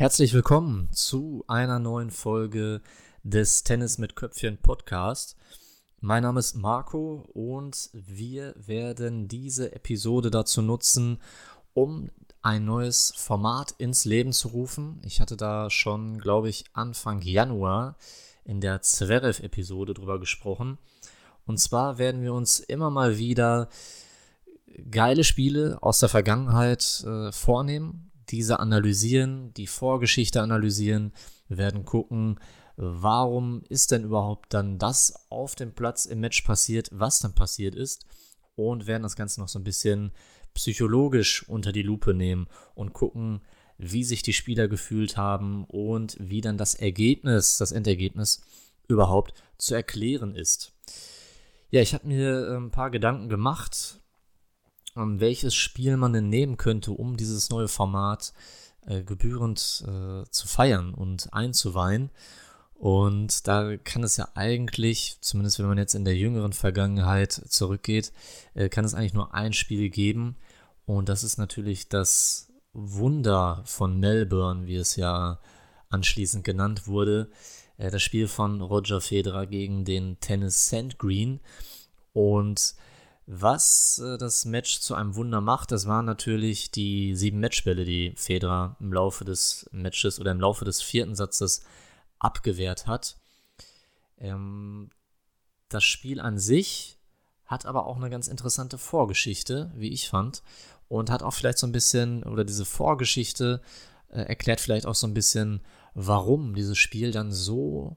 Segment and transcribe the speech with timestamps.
[0.00, 2.80] Herzlich willkommen zu einer neuen Folge
[3.22, 5.36] des Tennis mit Köpfchen Podcast.
[6.00, 11.18] Mein Name ist Marco und wir werden diese Episode dazu nutzen,
[11.74, 12.08] um
[12.40, 15.02] ein neues Format ins Leben zu rufen.
[15.04, 17.98] Ich hatte da schon, glaube ich, Anfang Januar
[18.46, 20.78] in der Zverev-Episode drüber gesprochen.
[21.44, 23.68] Und zwar werden wir uns immer mal wieder
[24.90, 31.12] geile Spiele aus der Vergangenheit äh, vornehmen, diese analysieren, die Vorgeschichte analysieren.
[31.48, 32.38] Werden gucken,
[32.76, 37.74] warum ist denn überhaupt dann das auf dem Platz im Match passiert, was dann passiert
[37.74, 38.06] ist.
[38.54, 40.12] Und werden das Ganze noch so ein bisschen
[40.54, 43.40] psychologisch unter die Lupe nehmen und gucken,
[43.78, 48.42] wie sich die Spieler gefühlt haben und wie dann das Ergebnis, das Endergebnis
[48.88, 50.72] überhaupt zu erklären ist.
[51.70, 54.00] Ja, ich habe mir äh, ein paar Gedanken gemacht,
[54.94, 58.32] welches Spiel man denn nehmen könnte, um dieses neue Format
[58.86, 62.10] äh, gebührend äh, zu feiern und einzuweihen.
[62.74, 68.12] Und da kann es ja eigentlich, zumindest wenn man jetzt in der jüngeren Vergangenheit zurückgeht,
[68.54, 70.36] äh, kann es eigentlich nur ein Spiel geben.
[70.86, 75.40] Und das ist natürlich das Wunder von Melbourne, wie es ja
[75.90, 77.30] anschließend genannt wurde.
[77.76, 81.40] Äh, das Spiel von Roger Federer gegen den Tennis Sand Green.
[82.14, 82.74] Und
[83.26, 88.14] was äh, das Match zu einem Wunder macht, das waren natürlich die sieben Matchbälle, die
[88.16, 91.62] Federer im Laufe des Matches oder im Laufe des vierten Satzes
[92.18, 93.18] abgewehrt hat.
[94.18, 94.90] Ähm,
[95.68, 96.98] das Spiel an sich
[97.46, 100.42] hat aber auch eine ganz interessante Vorgeschichte, wie ich fand,
[100.88, 103.60] und hat auch vielleicht so ein bisschen, oder diese Vorgeschichte
[104.08, 105.60] äh, erklärt vielleicht auch so ein bisschen,
[105.94, 107.96] warum dieses Spiel dann so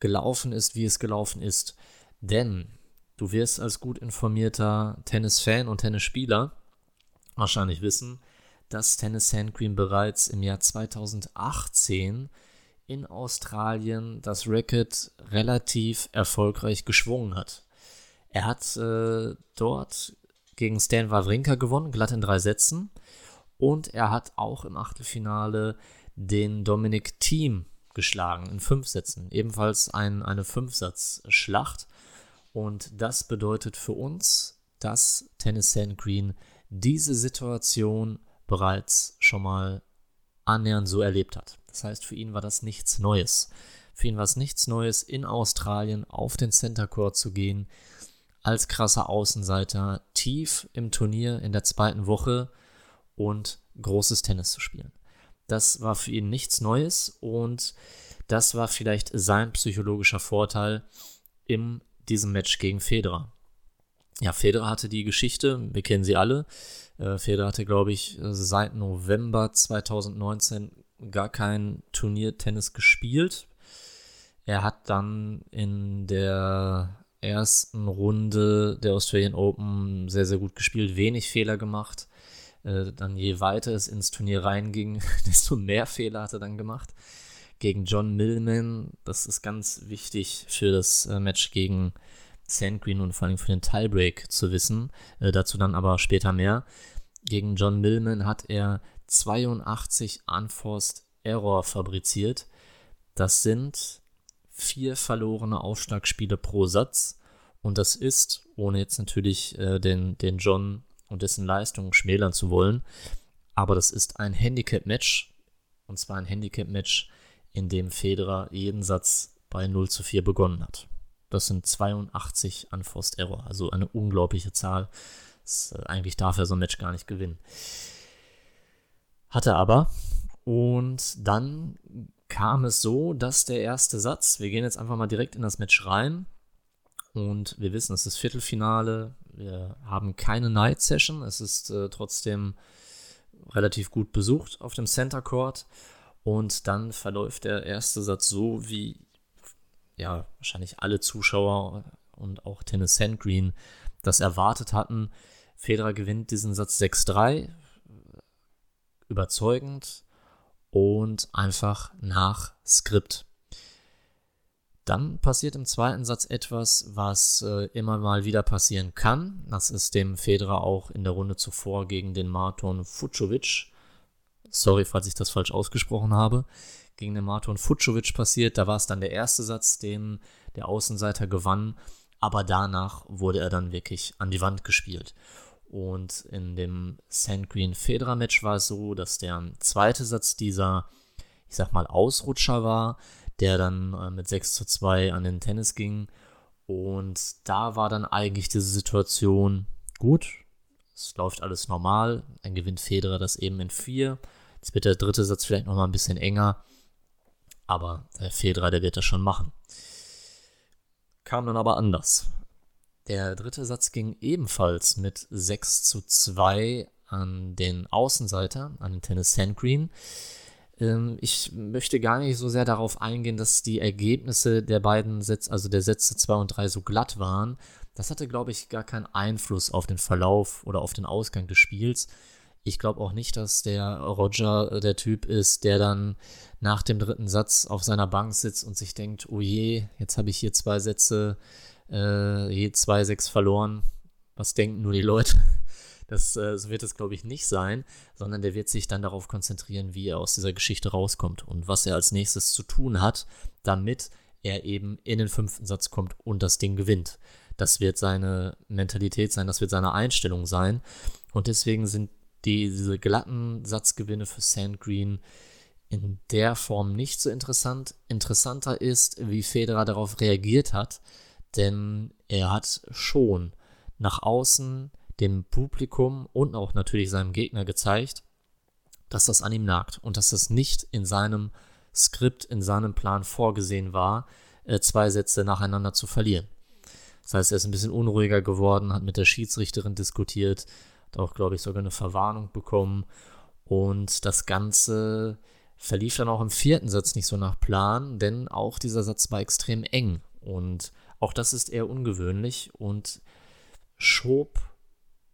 [0.00, 1.76] gelaufen ist, wie es gelaufen ist.
[2.20, 2.75] Denn
[3.16, 6.52] Du wirst als gut informierter Tennis-Fan und Tennisspieler
[7.34, 8.20] wahrscheinlich wissen,
[8.68, 12.28] dass Tennis Sandgreen bereits im Jahr 2018
[12.86, 17.64] in Australien das Racket relativ erfolgreich geschwungen hat.
[18.30, 20.16] Er hat äh, dort
[20.56, 22.90] gegen Stan Wawrinka gewonnen, glatt in drei Sätzen.
[23.58, 25.76] Und er hat auch im Achtelfinale
[26.16, 29.30] den Dominic Thiem geschlagen in fünf Sätzen.
[29.30, 31.86] Ebenfalls ein, eine Fünfsatzschlacht.
[32.56, 36.32] Und das bedeutet für uns, dass Tennis Sand Green
[36.70, 39.82] diese Situation bereits schon mal
[40.46, 41.58] annähernd so erlebt hat.
[41.66, 43.50] Das heißt, für ihn war das nichts Neues.
[43.92, 47.68] Für ihn war es nichts Neues, in Australien auf den Center Court zu gehen,
[48.42, 52.50] als krasser Außenseiter tief im Turnier in der zweiten Woche
[53.16, 54.92] und großes Tennis zu spielen.
[55.46, 57.74] Das war für ihn nichts Neues und
[58.28, 60.88] das war vielleicht sein psychologischer Vorteil
[61.44, 63.32] im diesem Match gegen Federer.
[64.20, 66.46] Ja, Federer hatte die Geschichte, wir kennen sie alle.
[66.98, 70.70] Äh, Federer hatte, glaube ich, seit November 2019
[71.10, 73.46] gar kein Turniertennis gespielt.
[74.46, 81.30] Er hat dann in der ersten Runde der Australian Open sehr, sehr gut gespielt, wenig
[81.30, 82.08] Fehler gemacht.
[82.62, 86.94] Äh, dann je weiter es ins Turnier reinging, desto mehr Fehler hat er dann gemacht
[87.58, 88.92] gegen John Millman.
[89.04, 91.92] Das ist ganz wichtig für das äh, Match gegen
[92.46, 94.90] Sandgreen und vor allem für den Tiebreak zu wissen.
[95.20, 96.64] Äh, dazu dann aber später mehr.
[97.24, 102.46] Gegen John Millman hat er 82 Unforced Error fabriziert.
[103.14, 104.00] Das sind
[104.50, 107.18] vier verlorene Aufschlagspiele pro Satz.
[107.62, 112.50] Und das ist, ohne jetzt natürlich äh, den, den John und dessen Leistung schmälern zu
[112.50, 112.82] wollen,
[113.54, 115.34] aber das ist ein Handicap-Match.
[115.86, 117.10] Und zwar ein Handicap-Match,
[117.56, 120.88] in dem Federer jeden Satz bei 0 zu 4 begonnen hat.
[121.30, 124.88] Das sind 82 Unforced Error, also eine unglaubliche Zahl.
[125.42, 127.38] Das, äh, eigentlich darf er so ein Match gar nicht gewinnen.
[129.30, 129.90] Hat er aber.
[130.44, 131.78] Und dann
[132.28, 135.58] kam es so, dass der erste Satz, wir gehen jetzt einfach mal direkt in das
[135.58, 136.26] Match rein.
[137.14, 139.14] Und wir wissen, es ist Viertelfinale.
[139.32, 141.22] Wir haben keine Night Session.
[141.22, 142.54] Es ist äh, trotzdem
[143.50, 145.66] relativ gut besucht auf dem Center Court.
[146.26, 148.98] Und dann verläuft der erste Satz so, wie
[149.96, 153.52] ja wahrscheinlich alle Zuschauer und auch Tennis Sandgreen
[154.02, 155.12] das erwartet hatten.
[155.54, 157.48] Federer gewinnt diesen Satz 6-3,
[159.08, 160.02] überzeugend
[160.70, 163.24] und einfach nach Skript.
[164.84, 169.44] Dann passiert im zweiten Satz etwas, was äh, immer mal wieder passieren kann.
[169.48, 173.70] Das ist dem Federer auch in der Runde zuvor gegen den Marton Fucovic
[174.50, 176.44] sorry, falls ich das falsch ausgesprochen habe,
[176.96, 178.58] gegen den Marton Fucovic passiert.
[178.58, 180.20] Da war es dann der erste Satz, den
[180.54, 181.76] der Außenseiter gewann,
[182.20, 185.14] aber danach wurde er dann wirklich an die Wand gespielt.
[185.68, 190.88] Und in dem Sand Green Federer Match war es so, dass der zweite Satz dieser
[191.48, 192.98] ich sag mal, Ausrutscher war,
[193.40, 196.08] der dann äh, mit 6 zu 2 an den Tennis ging.
[196.66, 199.66] Und da war dann eigentlich diese Situation
[199.98, 200.26] gut.
[200.96, 202.22] Es läuft alles normal.
[202.42, 204.18] Dann gewinnt Federer das eben in 4.
[204.56, 206.64] Jetzt wird der dritte Satz vielleicht nochmal ein bisschen enger.
[207.66, 209.52] Aber der Federer, der wird das schon machen.
[211.24, 212.28] Kam dann aber anders.
[213.08, 219.34] Der dritte Satz ging ebenfalls mit 6 zu 2 an den Außenseiter, an den Tennis
[219.34, 219.90] Sandgreen.
[220.78, 225.52] Ähm, ich möchte gar nicht so sehr darauf eingehen, dass die Ergebnisse der beiden Sätze,
[225.52, 227.58] also der Sätze 2 und 3 so glatt waren.
[227.96, 231.56] Das hatte, glaube ich, gar keinen Einfluss auf den Verlauf oder auf den Ausgang des
[231.56, 232.08] Spiels.
[232.62, 236.16] Ich glaube auch nicht, dass der Roger äh, der Typ ist, der dann
[236.60, 240.28] nach dem dritten Satz auf seiner Bank sitzt und sich denkt, oh je, jetzt habe
[240.28, 241.38] ich hier zwei Sätze,
[241.90, 243.82] äh, je zwei, sechs verloren.
[244.34, 245.42] Was denken nur die Leute?
[246.08, 247.84] Das, äh, wird es, glaube ich, nicht sein,
[248.14, 251.84] sondern der wird sich dann darauf konzentrieren, wie er aus dieser Geschichte rauskommt und was
[251.84, 253.26] er als nächstes zu tun hat,
[253.64, 254.10] damit
[254.44, 257.18] er eben in den fünften Satz kommt und das Ding gewinnt.
[257.56, 260.82] Das wird seine Mentalität sein, das wird seine Einstellung sein.
[261.32, 262.10] Und deswegen sind
[262.44, 265.20] die, diese glatten Satzgewinne für Sand Green
[265.88, 267.94] in der Form nicht so interessant.
[268.08, 271.00] Interessanter ist, wie Federer darauf reagiert hat,
[271.56, 273.52] denn er hat schon
[273.98, 278.22] nach außen dem Publikum und auch natürlich seinem Gegner gezeigt,
[279.08, 281.50] dass das an ihm nagt und dass das nicht in seinem
[281.94, 284.26] Skript, in seinem Plan vorgesehen war,
[284.64, 286.48] äh, zwei Sätze nacheinander zu verlieren.
[287.26, 290.64] Das heißt, er ist ein bisschen unruhiger geworden, hat mit der Schiedsrichterin diskutiert,
[291.08, 293.04] hat auch, glaube ich, sogar eine Verwarnung bekommen.
[293.64, 295.36] Und das Ganze
[295.76, 299.40] verlief dann auch im vierten Satz nicht so nach Plan, denn auch dieser Satz war
[299.40, 300.20] extrem eng.
[300.40, 303.20] Und auch das ist eher ungewöhnlich und
[303.96, 304.60] schob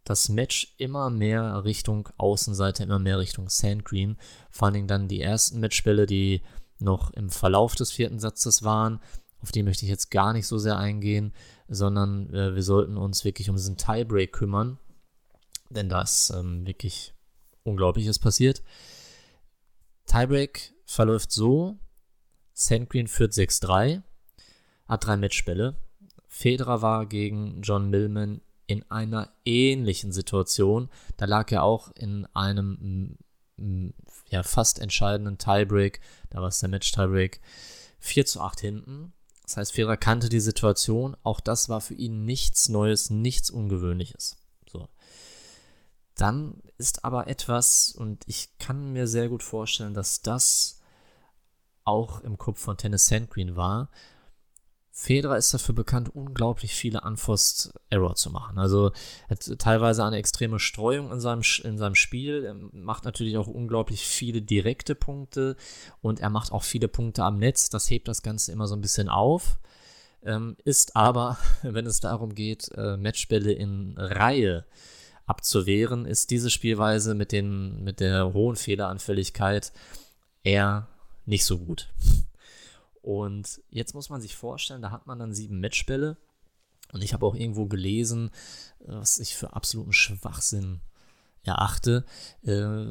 [0.03, 4.17] das Match immer mehr Richtung Außenseite, immer mehr Richtung Sandgreen.
[4.49, 6.41] Vor allem dann die ersten Matchbälle, die
[6.79, 8.99] noch im Verlauf des vierten Satzes waren.
[9.43, 11.33] Auf die möchte ich jetzt gar nicht so sehr eingehen,
[11.73, 14.77] sondern äh, wir sollten uns wirklich um diesen Tiebreak kümmern,
[15.69, 17.13] denn da ist ähm, wirklich
[17.63, 18.61] Unglaubliches passiert.
[20.05, 21.77] Tiebreak verläuft so:
[22.53, 24.01] Sandgreen führt 6-3,
[24.87, 25.77] hat drei Matchbälle.
[26.27, 30.89] Federer war gegen John Millman in einer ähnlichen Situation.
[31.17, 33.17] Da lag er auch in einem
[34.29, 35.99] ja, fast entscheidenden Tiebreak.
[36.29, 37.39] Da war es der Match-Tiebreak.
[37.99, 39.13] 4 zu 8 hinten.
[39.43, 41.15] Das heißt, Federer kannte die Situation.
[41.23, 44.37] Auch das war für ihn nichts Neues, nichts Ungewöhnliches.
[44.71, 44.87] So.
[46.15, 50.79] Dann ist aber etwas, und ich kann mir sehr gut vorstellen, dass das
[51.83, 53.89] auch im Kopf von Tennis Sandgreen war,
[54.95, 58.59] Federer ist dafür bekannt, unglaublich viele Unforced Error zu machen.
[58.59, 58.91] Also
[59.27, 62.43] hat teilweise eine extreme Streuung in seinem, in seinem Spiel.
[62.45, 65.55] Er macht natürlich auch unglaublich viele direkte Punkte
[66.01, 67.71] und er macht auch viele Punkte am Netz.
[67.71, 69.57] Das hebt das Ganze immer so ein bisschen auf.
[70.23, 74.63] Ähm, ist aber, wenn es darum geht, äh, Matchbälle in Reihe
[75.25, 79.73] abzuwehren, ist diese Spielweise mit, den, mit der hohen Fehleranfälligkeit
[80.43, 80.87] eher
[81.25, 81.89] nicht so gut.
[83.03, 86.17] Und jetzt muss man sich vorstellen, da hat man dann sieben Matchbälle.
[86.93, 88.31] Und ich habe auch irgendwo gelesen,
[88.79, 90.79] was ich für absoluten Schwachsinn
[91.43, 92.05] erachte.
[92.45, 92.85] Äh,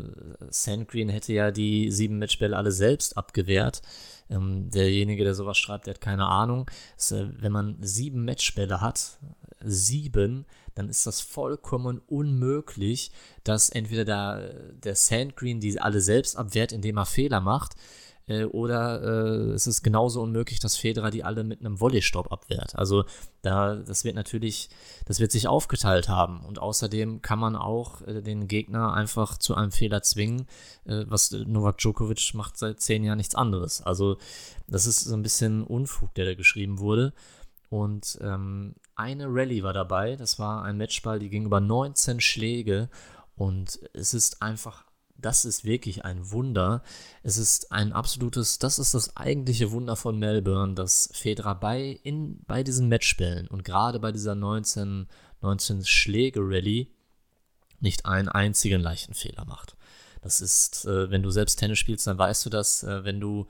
[0.50, 3.80] Sandgreen hätte ja die sieben Matchbälle alle selbst abgewehrt.
[4.28, 6.70] Ähm, derjenige, der sowas schreibt, der hat keine Ahnung.
[6.98, 9.18] Ist, äh, wenn man sieben Matchbälle hat,
[9.64, 10.44] sieben,
[10.74, 13.12] dann ist das vollkommen unmöglich,
[13.44, 17.76] dass entweder der, der Sandgreen die alle selbst abwehrt, indem er Fehler macht,
[18.26, 22.76] äh, oder äh, es ist genauso unmöglich, dass Federer die alle mit einem Volleystopp abwehrt.
[22.76, 23.04] Also
[23.42, 24.70] da, das wird natürlich,
[25.06, 26.44] das wird sich aufgeteilt haben.
[26.44, 30.46] Und außerdem kann man auch äh, den Gegner einfach zu einem Fehler zwingen,
[30.84, 33.82] äh, was Novak Djokovic macht seit zehn Jahren nichts anderes.
[33.82, 34.18] Also
[34.68, 37.12] das ist so ein bisschen Unfug, der da geschrieben wurde.
[37.70, 42.90] Und ähm, eine Rallye war dabei, das war ein Matchball, die ging über 19 Schläge
[43.34, 44.84] und es ist einfach
[45.24, 46.82] das ist wirklich ein Wunder.
[47.22, 52.42] Es ist ein absolutes, das ist das eigentliche Wunder von Melbourne, dass Federer bei, in,
[52.46, 55.06] bei diesen Matchspielen und gerade bei dieser 19,
[55.40, 56.88] 19 Schläge-Rallye
[57.80, 59.76] nicht einen einzigen leichten Fehler macht.
[60.20, 63.46] Das ist, äh, wenn du selbst Tennis spielst, dann weißt du das, äh, wenn du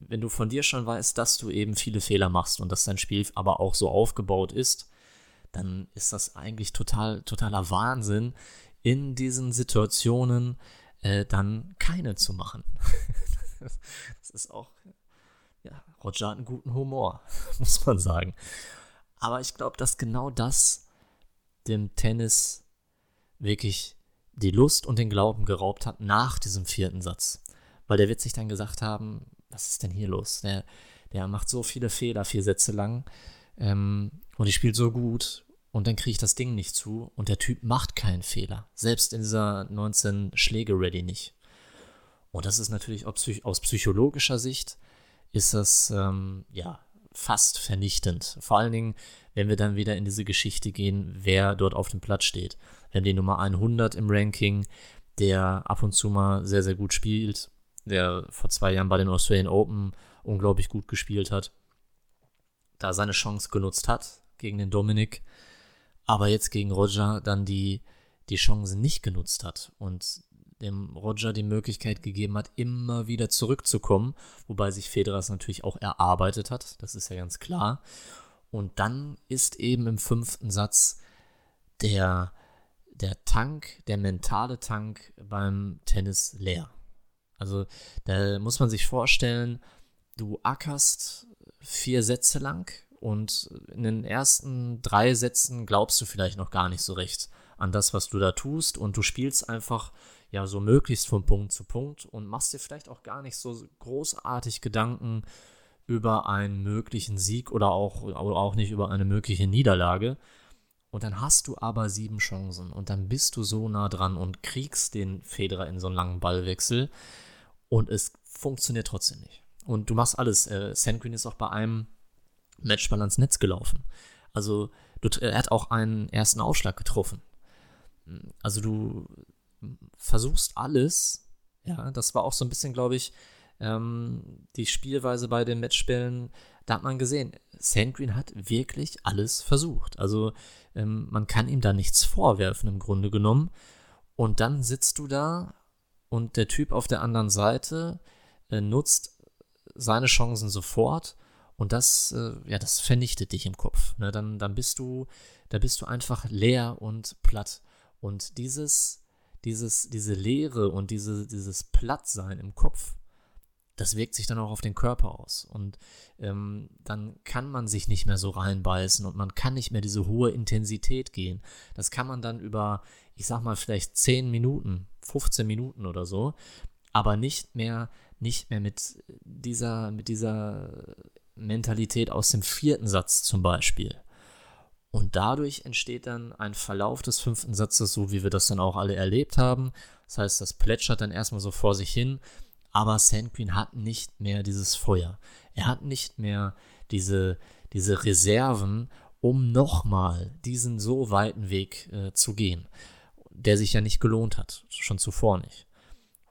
[0.00, 2.96] wenn du von dir schon weißt, dass du eben viele Fehler machst und dass dein
[2.98, 4.88] Spiel aber auch so aufgebaut ist,
[5.52, 8.34] dann ist das eigentlich total, totaler Wahnsinn,
[8.82, 10.56] in diesen Situationen
[11.02, 12.64] äh, dann keine zu machen.
[13.60, 14.70] das ist auch,
[15.62, 17.20] ja, Roger hat einen guten Humor,
[17.58, 18.34] muss man sagen.
[19.16, 20.86] Aber ich glaube, dass genau das
[21.66, 22.64] dem Tennis
[23.38, 23.96] wirklich
[24.32, 27.42] die Lust und den Glauben geraubt hat nach diesem vierten Satz.
[27.86, 30.40] Weil der wird sich dann gesagt haben, was ist denn hier los?
[30.40, 30.64] Der,
[31.12, 33.04] der macht so viele Fehler, vier Sätze lang.
[33.58, 37.28] Ähm, und ich spiele so gut und dann kriege ich das Ding nicht zu und
[37.28, 38.68] der Typ macht keinen Fehler.
[38.74, 41.34] Selbst in dieser 19 Schläge Ready nicht.
[42.32, 44.78] Und das ist natürlich aus psychologischer Sicht
[45.32, 46.80] ist das ähm, ja
[47.12, 48.38] fast vernichtend.
[48.40, 48.94] Vor allen Dingen,
[49.34, 52.56] wenn wir dann wieder in diese Geschichte gehen, wer dort auf dem Platz steht.
[52.90, 54.66] Wir haben die Nummer 100 im Ranking,
[55.18, 57.50] der ab und zu mal sehr, sehr gut spielt,
[57.84, 61.52] der vor zwei Jahren bei den Australian Open unglaublich gut gespielt hat,
[62.78, 65.22] da seine Chance genutzt hat gegen den Dominik,
[66.10, 67.82] aber jetzt gegen Roger dann die,
[68.30, 70.24] die Chancen nicht genutzt hat und
[70.60, 74.16] dem Roger die Möglichkeit gegeben hat, immer wieder zurückzukommen,
[74.48, 77.80] wobei sich Federer es natürlich auch erarbeitet hat, das ist ja ganz klar.
[78.50, 80.98] Und dann ist eben im fünften Satz
[81.80, 82.32] der,
[82.92, 86.70] der Tank, der mentale Tank beim Tennis leer.
[87.38, 87.66] Also
[88.06, 89.62] da muss man sich vorstellen,
[90.16, 91.28] du ackerst
[91.60, 92.68] vier Sätze lang
[93.00, 97.72] und in den ersten drei Sätzen glaubst du vielleicht noch gar nicht so recht an
[97.72, 99.92] das, was du da tust und du spielst einfach
[100.30, 103.64] ja so möglichst von Punkt zu Punkt und machst dir vielleicht auch gar nicht so
[103.80, 105.22] großartig Gedanken
[105.86, 110.16] über einen möglichen Sieg oder auch, oder auch nicht über eine mögliche Niederlage.
[110.90, 114.42] Und dann hast du aber sieben Chancen und dann bist du so nah dran und
[114.42, 116.90] kriegst den Federer in so einen langen Ballwechsel
[117.68, 119.42] und es funktioniert trotzdem nicht.
[119.64, 120.46] Und du machst alles.
[120.46, 121.86] Äh, Sandgreen ist auch bei einem
[122.62, 123.84] Matchball ans Netz gelaufen.
[124.32, 124.70] Also
[125.20, 127.22] er hat auch einen ersten Aufschlag getroffen.
[128.42, 129.06] Also du
[129.96, 131.26] versuchst alles.
[131.64, 133.12] Ja, das war auch so ein bisschen, glaube ich,
[133.60, 136.30] ähm, die Spielweise bei den Matchspielen.
[136.66, 139.98] Da hat man gesehen, Sandgreen hat wirklich alles versucht.
[139.98, 140.32] Also
[140.74, 143.50] ähm, man kann ihm da nichts vorwerfen im Grunde genommen.
[144.16, 145.54] Und dann sitzt du da
[146.08, 148.00] und der Typ auf der anderen Seite
[148.50, 149.18] äh, nutzt
[149.74, 151.16] seine Chancen sofort
[151.60, 153.94] und das, äh, ja, das vernichtet dich im Kopf.
[153.98, 154.10] Ne?
[154.10, 155.06] Dann, dann bist du,
[155.50, 157.60] da bist du einfach leer und platt.
[158.00, 159.02] Und dieses,
[159.44, 162.94] dieses, diese Leere und diese, dieses Plattsein im Kopf,
[163.76, 165.44] das wirkt sich dann auch auf den Körper aus.
[165.44, 165.78] Und
[166.18, 170.06] ähm, dann kann man sich nicht mehr so reinbeißen und man kann nicht mehr diese
[170.06, 171.42] hohe Intensität gehen.
[171.74, 172.82] Das kann man dann über,
[173.16, 176.32] ich sag mal, vielleicht 10 Minuten, 15 Minuten oder so,
[176.94, 180.96] aber nicht mehr, nicht mehr mit dieser, mit dieser
[181.40, 183.96] Mentalität aus dem vierten Satz zum Beispiel.
[184.90, 188.76] Und dadurch entsteht dann ein Verlauf des fünften Satzes, so wie wir das dann auch
[188.76, 189.72] alle erlebt haben.
[190.06, 192.18] Das heißt, das plätschert dann erstmal so vor sich hin,
[192.72, 195.18] aber Sandgreen hat nicht mehr dieses Feuer.
[195.54, 196.54] Er hat nicht mehr
[196.90, 197.38] diese,
[197.72, 202.68] diese Reserven, um nochmal diesen so weiten Weg äh, zu gehen,
[203.30, 205.66] der sich ja nicht gelohnt hat, schon zuvor nicht.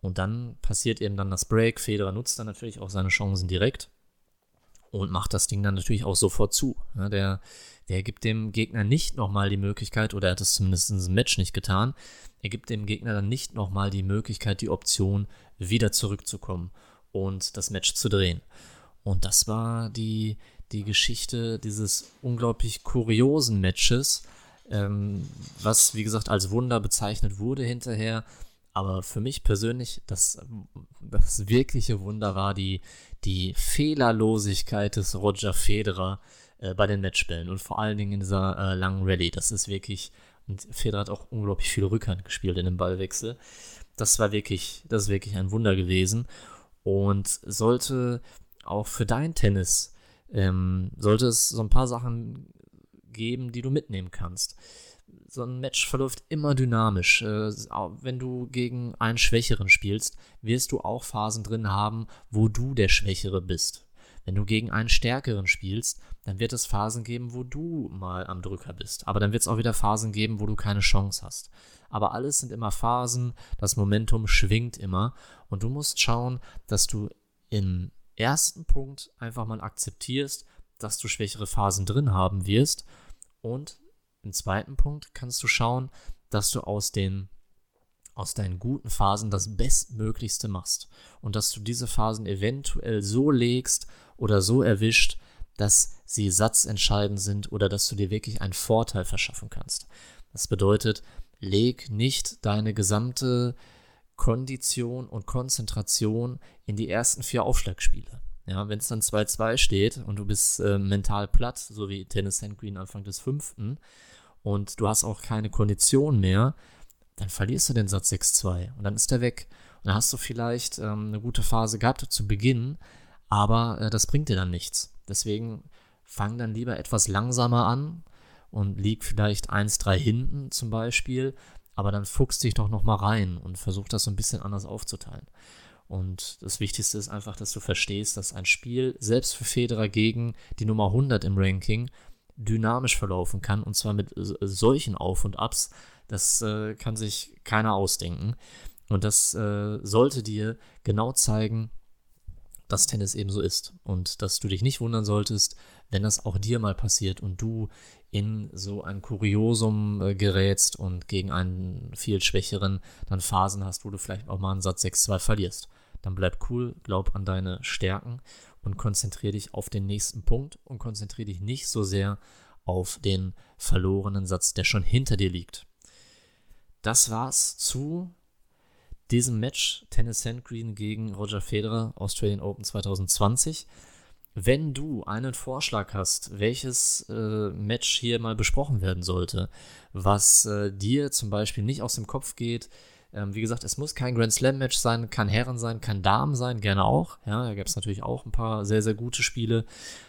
[0.01, 1.79] Und dann passiert eben dann das Break.
[1.79, 3.89] Federer nutzt dann natürlich auch seine Chancen direkt
[4.91, 6.75] und macht das Ding dann natürlich auch sofort zu.
[6.95, 7.41] Ja, der,
[7.89, 11.13] der gibt dem Gegner nicht nochmal die Möglichkeit, oder er hat es zumindest in diesem
[11.13, 11.93] Match nicht getan,
[12.41, 15.27] er gibt dem Gegner dann nicht nochmal die Möglichkeit, die Option,
[15.57, 16.71] wieder zurückzukommen
[17.11, 18.41] und das Match zu drehen.
[19.03, 20.37] Und das war die,
[20.71, 24.23] die Geschichte dieses unglaublich kuriosen Matches,
[24.69, 25.27] ähm,
[25.61, 28.23] was, wie gesagt, als Wunder bezeichnet wurde hinterher.
[28.79, 30.39] Aber für mich persönlich, das,
[31.01, 32.79] das wirkliche Wunder war die,
[33.25, 36.21] die Fehlerlosigkeit des Roger Federer
[36.59, 39.31] äh, bei den Matchbällen und vor allen Dingen in dieser äh, langen Rallye.
[39.31, 40.13] Das ist wirklich,
[40.47, 43.37] und Federer hat auch unglaublich viel Rückhand gespielt in dem Ballwechsel.
[43.97, 46.25] Das war wirklich, das ist wirklich ein Wunder gewesen
[46.83, 48.21] und sollte
[48.63, 49.93] auch für dein Tennis,
[50.31, 52.47] ähm, sollte es so ein paar Sachen
[53.11, 54.55] geben, die du mitnehmen kannst
[55.29, 57.21] so ein Match verläuft immer dynamisch.
[57.21, 57.51] Äh,
[58.01, 62.89] wenn du gegen einen Schwächeren spielst, wirst du auch Phasen drin haben, wo du der
[62.89, 63.85] Schwächere bist.
[64.25, 68.41] Wenn du gegen einen Stärkeren spielst, dann wird es Phasen geben, wo du mal am
[68.41, 69.07] Drücker bist.
[69.07, 71.49] Aber dann wird es auch wieder Phasen geben, wo du keine Chance hast.
[71.89, 75.15] Aber alles sind immer Phasen, das Momentum schwingt immer
[75.47, 77.09] und du musst schauen, dass du
[77.49, 80.45] im ersten Punkt einfach mal akzeptierst,
[80.77, 82.85] dass du schwächere Phasen drin haben wirst
[83.41, 83.79] und
[84.21, 85.89] im zweiten Punkt kannst du schauen,
[86.29, 87.29] dass du aus den
[88.15, 90.89] aus deinen guten Phasen das Bestmöglichste machst
[91.21, 95.17] und dass du diese Phasen eventuell so legst oder so erwischt,
[95.55, 99.87] dass sie satzentscheidend sind oder dass du dir wirklich einen Vorteil verschaffen kannst.
[100.33, 101.01] Das bedeutet,
[101.39, 103.55] leg nicht deine gesamte
[104.17, 108.21] Kondition und Konzentration in die ersten vier Aufschlagspiele.
[108.49, 112.43] Ja, wenn es dann 2-2 steht und du bist äh, mental platt, so wie Tennis
[112.57, 113.77] Green Anfang des fünften,
[114.41, 116.55] und du hast auch keine Kondition mehr,
[117.17, 119.47] dann verlierst du den Satz 6-2 und dann ist er weg.
[119.79, 122.77] Und dann hast du vielleicht ähm, eine gute Phase gehabt zu Beginn,
[123.27, 124.95] aber äh, das bringt dir dann nichts.
[125.07, 125.63] Deswegen
[126.03, 128.03] fang dann lieber etwas langsamer an
[128.49, 131.35] und lieg vielleicht 1-3 hinten zum Beispiel,
[131.75, 135.27] aber dann fuchst dich doch nochmal rein und versuch das so ein bisschen anders aufzuteilen.
[135.89, 140.35] Und das Wichtigste ist einfach, dass du verstehst, dass ein Spiel selbst für Federer gegen
[140.59, 141.89] die Nummer 100 im Ranking
[142.37, 145.71] dynamisch verlaufen kann und zwar mit solchen Auf und Abs,
[146.07, 148.35] das äh, kann sich keiner ausdenken.
[148.87, 151.71] Und das äh, sollte dir genau zeigen,
[152.67, 155.55] dass Tennis eben so ist und dass du dich nicht wundern solltest,
[155.89, 157.67] wenn das auch dir mal passiert und du
[158.11, 163.89] in so ein Kuriosum äh, gerätst und gegen einen viel schwächeren dann Phasen hast, wo
[163.89, 165.67] du vielleicht auch mal einen Satz 6-2 verlierst.
[166.01, 168.21] Dann bleib cool, glaub an deine Stärken
[168.61, 172.17] und konzentriere dich auf den nächsten Punkt und konzentriere dich nicht so sehr
[172.65, 175.65] auf den verlorenen Satz, der schon hinter dir liegt.
[176.81, 178.13] Das war's zu
[179.11, 183.65] diesem Match Tennis Sandgreen gegen Roger Federer Australian Open 2020.
[184.35, 189.49] Wenn du einen Vorschlag hast, welches äh, Match hier mal besprochen werden sollte,
[189.91, 192.69] was äh, dir zum Beispiel nicht aus dem Kopf geht,
[193.11, 196.61] ähm, wie gesagt, es muss kein Grand Slam-Match sein, kann Herren sein, kann Damen sein,
[196.61, 197.17] gerne auch.
[197.25, 199.65] Ja, da gab es natürlich auch ein paar sehr, sehr gute Spiele.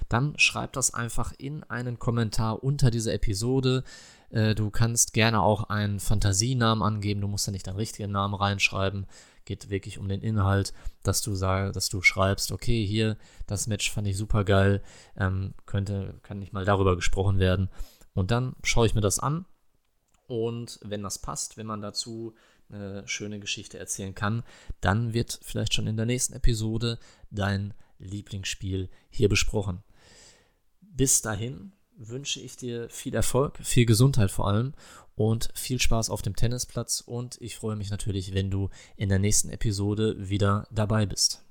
[0.08, 3.84] Dann schreib das einfach in einen Kommentar unter dieser Episode.
[4.28, 8.34] Äh, du kannst gerne auch einen Fantasienamen angeben, du musst ja nicht deinen richtigen Namen
[8.34, 9.06] reinschreiben.
[9.46, 13.16] Geht wirklich um den Inhalt, dass du sagst, dass du schreibst, okay, hier,
[13.46, 14.82] das Match fand ich super geil,
[15.16, 17.70] ähm, könnte, kann nicht mal darüber gesprochen werden.
[18.12, 19.46] Und dann schaue ich mir das an.
[20.26, 22.34] Und wenn das passt, wenn man dazu
[22.72, 24.42] eine schöne Geschichte erzählen kann,
[24.80, 26.98] dann wird vielleicht schon in der nächsten Episode
[27.30, 29.82] dein Lieblingsspiel hier besprochen.
[30.80, 34.74] Bis dahin wünsche ich dir viel Erfolg, viel Gesundheit vor allem
[35.14, 39.18] und viel Spaß auf dem Tennisplatz und ich freue mich natürlich, wenn du in der
[39.18, 41.44] nächsten Episode wieder dabei bist.